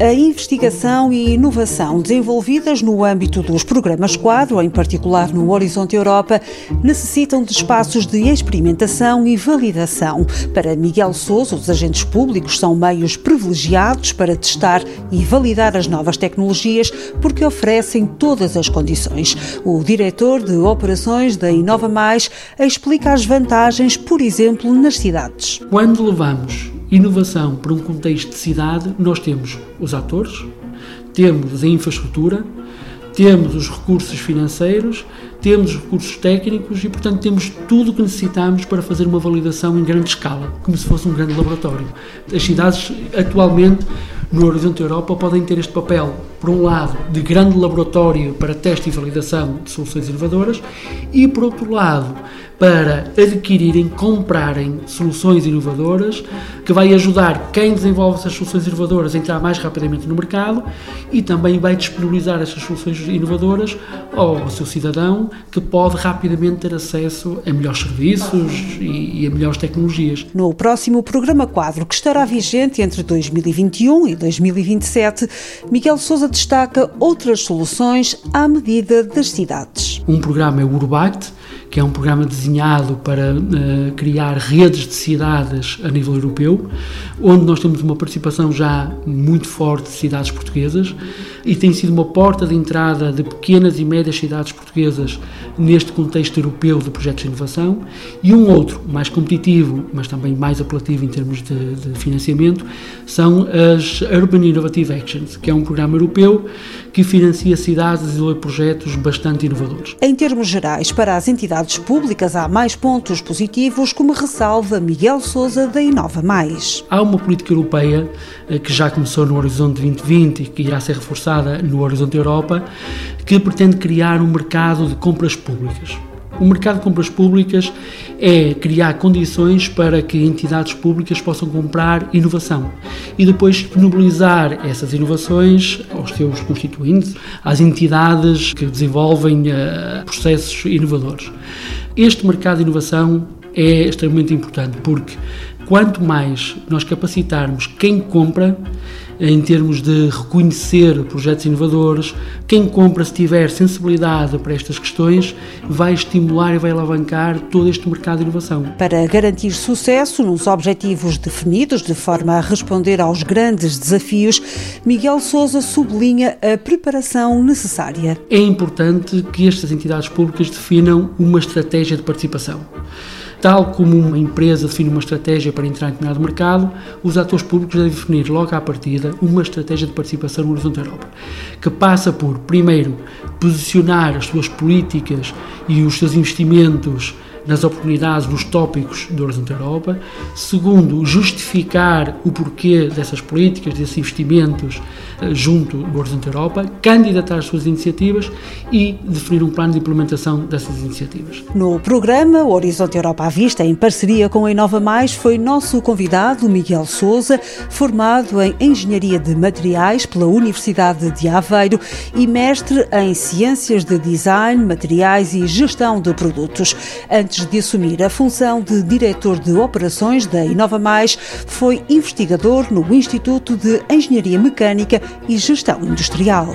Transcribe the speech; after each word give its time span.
A 0.00 0.12
investigação 0.12 1.12
e 1.12 1.34
inovação 1.34 2.00
desenvolvidas 2.00 2.80
no 2.80 3.02
âmbito 3.02 3.42
dos 3.42 3.64
programas 3.64 4.14
quadro, 4.14 4.62
em 4.62 4.70
particular 4.70 5.34
no 5.34 5.50
Horizonte 5.50 5.96
Europa, 5.96 6.40
necessitam 6.84 7.42
de 7.42 7.50
espaços 7.50 8.06
de 8.06 8.28
experimentação 8.28 9.26
e 9.26 9.36
validação. 9.36 10.24
Para 10.54 10.76
Miguel 10.76 11.12
Souza, 11.12 11.56
os 11.56 11.68
agentes 11.68 12.04
públicos 12.04 12.60
são 12.60 12.76
meios 12.76 13.16
privilegiados 13.16 14.12
para 14.12 14.36
testar 14.36 14.84
e 15.10 15.24
validar 15.24 15.76
as 15.76 15.88
novas 15.88 16.16
tecnologias 16.16 16.92
porque 17.20 17.44
oferecem 17.44 18.06
todas 18.06 18.56
as 18.56 18.68
condições. 18.68 19.36
O 19.64 19.82
diretor 19.82 20.40
de 20.40 20.54
operações 20.58 21.36
da 21.36 21.50
Inova 21.50 21.88
Mais 21.88 22.30
explica 22.56 23.12
as 23.12 23.24
vantagens, 23.24 23.96
por 23.96 24.20
exemplo, 24.20 24.72
nas 24.72 24.96
cidades. 24.96 25.60
Quando 25.68 26.04
levamos 26.04 26.77
inovação 26.90 27.56
para 27.56 27.72
um 27.72 27.78
contexto 27.78 28.30
de 28.30 28.36
cidade, 28.36 28.94
nós 28.98 29.18
temos 29.18 29.58
os 29.78 29.94
atores, 29.94 30.44
temos 31.12 31.62
a 31.62 31.66
infraestrutura, 31.66 32.44
temos 33.14 33.54
os 33.54 33.68
recursos 33.68 34.18
financeiros, 34.18 35.04
temos 35.40 35.74
os 35.74 35.80
recursos 35.80 36.16
técnicos 36.16 36.82
e, 36.82 36.88
portanto, 36.88 37.20
temos 37.20 37.50
tudo 37.68 37.90
o 37.90 37.94
que 37.94 38.02
necessitamos 38.02 38.64
para 38.64 38.82
fazer 38.82 39.06
uma 39.06 39.18
validação 39.18 39.78
em 39.78 39.84
grande 39.84 40.08
escala, 40.08 40.52
como 40.62 40.76
se 40.76 40.84
fosse 40.84 41.08
um 41.08 41.12
grande 41.12 41.34
laboratório. 41.34 41.86
As 42.32 42.42
cidades, 42.42 42.92
atualmente, 43.16 43.86
no 44.30 44.46
Horizonte 44.46 44.82
Europa, 44.82 45.14
podem 45.16 45.42
ter 45.42 45.58
este 45.58 45.72
papel, 45.72 46.14
por 46.40 46.50
um 46.50 46.62
lado, 46.62 46.96
de 47.10 47.20
grande 47.22 47.56
laboratório 47.56 48.34
para 48.34 48.54
teste 48.54 48.88
e 48.88 48.92
validação 48.92 49.60
de 49.64 49.70
soluções 49.70 50.08
inovadoras 50.08 50.62
e, 51.12 51.26
por 51.26 51.44
outro 51.44 51.70
lado, 51.70 52.14
para 52.58 53.12
adquirirem, 53.16 53.88
comprarem 53.88 54.80
soluções 54.86 55.46
inovadoras, 55.46 56.24
que 56.64 56.72
vai 56.72 56.92
ajudar 56.92 57.50
quem 57.52 57.72
desenvolve 57.72 58.18
essas 58.18 58.32
soluções 58.32 58.66
inovadoras 58.66 59.14
a 59.14 59.18
entrar 59.18 59.40
mais 59.40 59.58
rapidamente 59.58 60.08
no 60.08 60.14
mercado 60.14 60.64
e 61.12 61.22
também 61.22 61.58
vai 61.58 61.76
disponibilizar 61.76 62.42
essas 62.42 62.62
soluções 62.62 62.98
inovadoras 63.06 63.76
ao 64.14 64.50
seu 64.50 64.66
cidadão, 64.66 65.30
que 65.50 65.60
pode 65.60 65.96
rapidamente 65.96 66.56
ter 66.56 66.74
acesso 66.74 67.42
a 67.46 67.52
melhores 67.52 67.80
serviços 67.80 68.52
e, 68.80 69.26
a 69.26 69.30
melhores 69.30 69.58
tecnologias. 69.58 70.26
No 70.34 70.52
próximo 70.54 71.02
programa 71.02 71.46
quadro, 71.46 71.86
que 71.86 71.94
estará 71.94 72.24
vigente 72.24 72.82
entre 72.82 73.02
2021 73.02 74.08
e 74.08 74.16
2027, 74.16 75.28
Miguel 75.70 75.98
Souza 75.98 76.28
destaca 76.28 76.90
outras 76.98 77.40
soluções 77.40 78.16
à 78.32 78.46
medida 78.46 79.02
das 79.02 79.30
cidades. 79.30 80.02
Um 80.06 80.20
programa 80.20 80.60
é 80.60 80.64
o 80.64 80.74
Urbact, 80.74 81.32
que 81.70 81.78
é 81.78 81.84
um 81.84 81.90
programa 81.90 82.24
desenhado 82.24 82.94
para 82.96 83.34
uh, 83.34 83.92
criar 83.94 84.36
redes 84.36 84.86
de 84.86 84.94
cidades 84.94 85.78
a 85.84 85.88
nível 85.88 86.14
europeu, 86.14 86.68
onde 87.20 87.44
nós 87.44 87.60
temos 87.60 87.82
uma 87.82 87.96
participação 87.96 88.50
já 88.50 88.90
muito 89.06 89.46
forte 89.46 89.84
de 89.84 89.96
cidades 89.96 90.30
portuguesas 90.30 90.94
e 91.44 91.54
tem 91.54 91.72
sido 91.72 91.92
uma 91.92 92.04
porta 92.04 92.46
de 92.46 92.54
entrada 92.54 93.12
de 93.12 93.22
pequenas 93.22 93.78
e 93.78 93.84
médias 93.84 94.16
cidades 94.16 94.52
portuguesas 94.52 95.18
neste 95.56 95.92
contexto 95.92 96.38
europeu 96.38 96.78
de 96.78 96.90
projetos 96.90 97.22
de 97.22 97.28
inovação. 97.28 97.80
E 98.22 98.34
um 98.34 98.48
outro, 98.50 98.80
mais 98.86 99.08
competitivo, 99.08 99.84
mas 99.92 100.06
também 100.06 100.34
mais 100.34 100.60
apelativo 100.60 101.04
em 101.04 101.08
termos 101.08 101.42
de, 101.42 101.74
de 101.74 101.98
financiamento, 101.98 102.64
são 103.06 103.46
as 103.74 104.00
Urban 104.02 104.46
Innovative 104.46 104.92
Actions, 104.92 105.36
que 105.36 105.50
é 105.50 105.54
um 105.54 105.62
programa 105.62 105.96
europeu 105.96 106.46
que 106.92 107.02
financia 107.02 107.56
cidades 107.56 108.16
e 108.16 108.34
projetos 108.36 108.96
bastante 108.96 109.46
inovadores. 109.46 109.96
Em 110.00 110.14
termos 110.14 110.48
gerais, 110.48 110.92
para 110.92 111.16
as 111.16 111.28
entidades 111.28 111.57
públicas 111.66 112.36
há 112.36 112.46
mais 112.46 112.76
pontos 112.76 113.20
positivos, 113.20 113.92
como 113.92 114.12
ressalva 114.12 114.78
Miguel 114.78 115.20
Souza 115.20 115.66
da 115.66 115.82
Inova 115.82 116.22
Mais. 116.22 116.84
Há 116.88 117.02
uma 117.02 117.18
política 117.18 117.52
europeia 117.52 118.08
eh, 118.48 118.60
que 118.60 118.72
já 118.72 118.88
começou 118.88 119.26
no 119.26 119.36
Horizonte 119.36 119.80
2020 119.80 120.44
e 120.44 120.46
que 120.46 120.62
irá 120.62 120.78
ser 120.78 120.94
reforçada 120.94 121.58
no 121.58 121.80
Horizonte 121.82 122.16
Europa, 122.16 122.64
que 123.26 123.40
pretende 123.40 123.76
criar 123.76 124.20
um 124.20 124.28
mercado 124.28 124.86
de 124.86 124.94
compras 124.94 125.34
públicas. 125.34 125.98
O 126.40 126.44
mercado 126.44 126.76
de 126.76 126.82
compras 126.82 127.08
públicas 127.08 127.72
é 128.20 128.54
criar 128.54 128.94
condições 128.94 129.68
para 129.68 130.00
que 130.02 130.24
entidades 130.24 130.72
públicas 130.72 131.20
possam 131.20 131.48
comprar 131.48 132.08
inovação 132.12 132.70
e 133.18 133.26
depois 133.26 133.56
disponibilizar 133.56 134.66
essas 134.66 134.92
inovações 134.92 135.80
aos 135.92 136.12
seus 136.12 136.40
constituintes, 136.40 137.14
às 137.44 137.60
entidades 137.60 138.52
que 138.52 138.66
desenvolvem 138.66 139.42
uh, 139.42 140.04
processos 140.04 140.64
inovadores. 140.64 141.30
Este 141.96 142.24
mercado 142.26 142.58
de 142.58 142.62
inovação 142.62 143.26
é 143.54 143.88
extremamente 143.88 144.32
importante 144.32 144.78
porque 144.82 145.16
quanto 145.68 146.02
mais 146.02 146.56
nós 146.66 146.82
capacitarmos 146.82 147.66
quem 147.66 148.00
compra, 148.00 148.56
em 149.20 149.40
termos 149.42 149.82
de 149.82 150.08
reconhecer 150.08 151.02
projetos 151.04 151.44
inovadores. 151.44 152.14
Quem 152.46 152.66
compra, 152.66 153.04
se 153.04 153.12
tiver 153.12 153.50
sensibilidade 153.50 154.38
para 154.38 154.54
estas 154.54 154.78
questões, 154.78 155.34
vai 155.68 155.92
estimular 155.92 156.54
e 156.54 156.58
vai 156.58 156.70
alavancar 156.70 157.38
todo 157.50 157.68
este 157.68 157.86
mercado 157.86 158.18
de 158.18 158.22
inovação. 158.24 158.62
Para 158.78 159.06
garantir 159.06 159.50
sucesso 159.50 160.22
nos 160.22 160.46
objetivos 160.46 161.18
definidos, 161.18 161.82
de 161.82 161.94
forma 161.94 162.34
a 162.34 162.40
responder 162.40 163.00
aos 163.00 163.22
grandes 163.22 163.76
desafios, 163.76 164.40
Miguel 164.86 165.20
Souza 165.20 165.60
sublinha 165.60 166.38
a 166.40 166.56
preparação 166.56 167.42
necessária. 167.42 168.18
É 168.30 168.38
importante 168.38 169.22
que 169.32 169.46
estas 169.46 169.70
entidades 169.70 170.08
públicas 170.08 170.48
definam 170.48 171.10
uma 171.18 171.38
estratégia 171.38 171.96
de 171.96 172.02
participação. 172.02 172.60
Tal 173.40 173.66
como 173.66 173.96
uma 173.96 174.18
empresa 174.18 174.66
define 174.66 174.90
uma 174.90 174.98
estratégia 174.98 175.52
para 175.52 175.66
entrar 175.66 175.88
em 175.88 175.92
determinado 175.92 176.20
mercado, 176.20 176.70
os 177.04 177.16
atores 177.16 177.44
públicos 177.44 177.76
devem 177.76 177.90
definir 177.90 178.28
logo 178.28 178.54
à 178.54 178.60
partida 178.60 179.12
uma 179.22 179.42
estratégia 179.42 179.86
de 179.86 179.92
participação 179.92 180.44
no 180.44 180.52
Horizonte 180.52 180.80
Europa, 180.80 181.08
que 181.60 181.70
passa 181.70 182.12
por, 182.12 182.38
primeiro, 182.40 182.96
posicionar 183.38 184.16
as 184.16 184.26
suas 184.26 184.48
políticas 184.48 185.32
e 185.68 185.82
os 185.82 185.98
seus 185.98 186.14
investimentos 186.14 187.14
nas 187.46 187.64
oportunidades, 187.64 188.26
nos 188.28 188.44
tópicos 188.44 189.08
do 189.10 189.24
Horizonte 189.24 189.52
Europa. 189.52 189.98
Segundo, 190.34 191.04
justificar 191.04 192.16
o 192.24 192.30
porquê 192.30 192.88
dessas 192.88 193.20
políticas, 193.20 193.74
desses 193.74 193.96
investimentos 193.98 194.80
eh, 195.20 195.34
junto 195.34 195.78
do 195.78 195.98
Horizonte 195.98 196.26
Europa, 196.26 196.64
candidatar 196.80 197.36
as 197.36 197.46
suas 197.46 197.66
iniciativas 197.66 198.30
e 198.70 198.92
definir 199.02 199.42
um 199.42 199.50
plano 199.50 199.72
de 199.72 199.78
implementação 199.78 200.40
dessas 200.40 200.78
iniciativas. 200.78 201.42
No 201.54 201.80
programa 201.80 202.44
Horizonte 202.44 202.96
Europa 202.96 203.24
à 203.24 203.28
Vista, 203.28 203.64
em 203.64 203.74
parceria 203.74 204.28
com 204.28 204.46
a 204.46 204.50
Inova 204.50 204.78
Mais, 204.78 205.14
foi 205.14 205.36
nosso 205.36 205.82
convidado 205.82 206.48
Miguel 206.48 206.86
Souza, 206.86 207.40
formado 207.68 208.40
em 208.40 208.54
Engenharia 208.60 209.18
de 209.18 209.34
Materiais 209.34 210.06
pela 210.06 210.26
Universidade 210.26 211.10
de 211.10 211.28
Aveiro 211.28 211.80
e 212.14 212.26
mestre 212.26 212.86
em 212.92 213.12
Ciências 213.14 213.84
de 213.84 213.98
Design, 213.98 214.64
Materiais 214.64 215.34
e 215.34 215.46
Gestão 215.46 216.00
de 216.00 216.14
Produtos. 216.14 216.76
Antes 217.10 217.37
antes 217.38 217.46
de 217.46 217.58
assumir 217.58 218.02
a 218.02 218.10
função 218.10 218.60
de 218.60 218.82
diretor 218.82 219.38
de 219.38 219.52
operações 219.52 220.26
da 220.26 220.44
Inova 220.44 220.78
Mais, 220.78 221.16
foi 221.46 221.84
investigador 221.88 222.72
no 222.72 222.92
Instituto 222.92 223.56
de 223.56 223.80
Engenharia 223.88 224.38
Mecânica 224.38 225.00
e 225.28 225.36
Gestão 225.38 225.80
Industrial. 225.82 226.48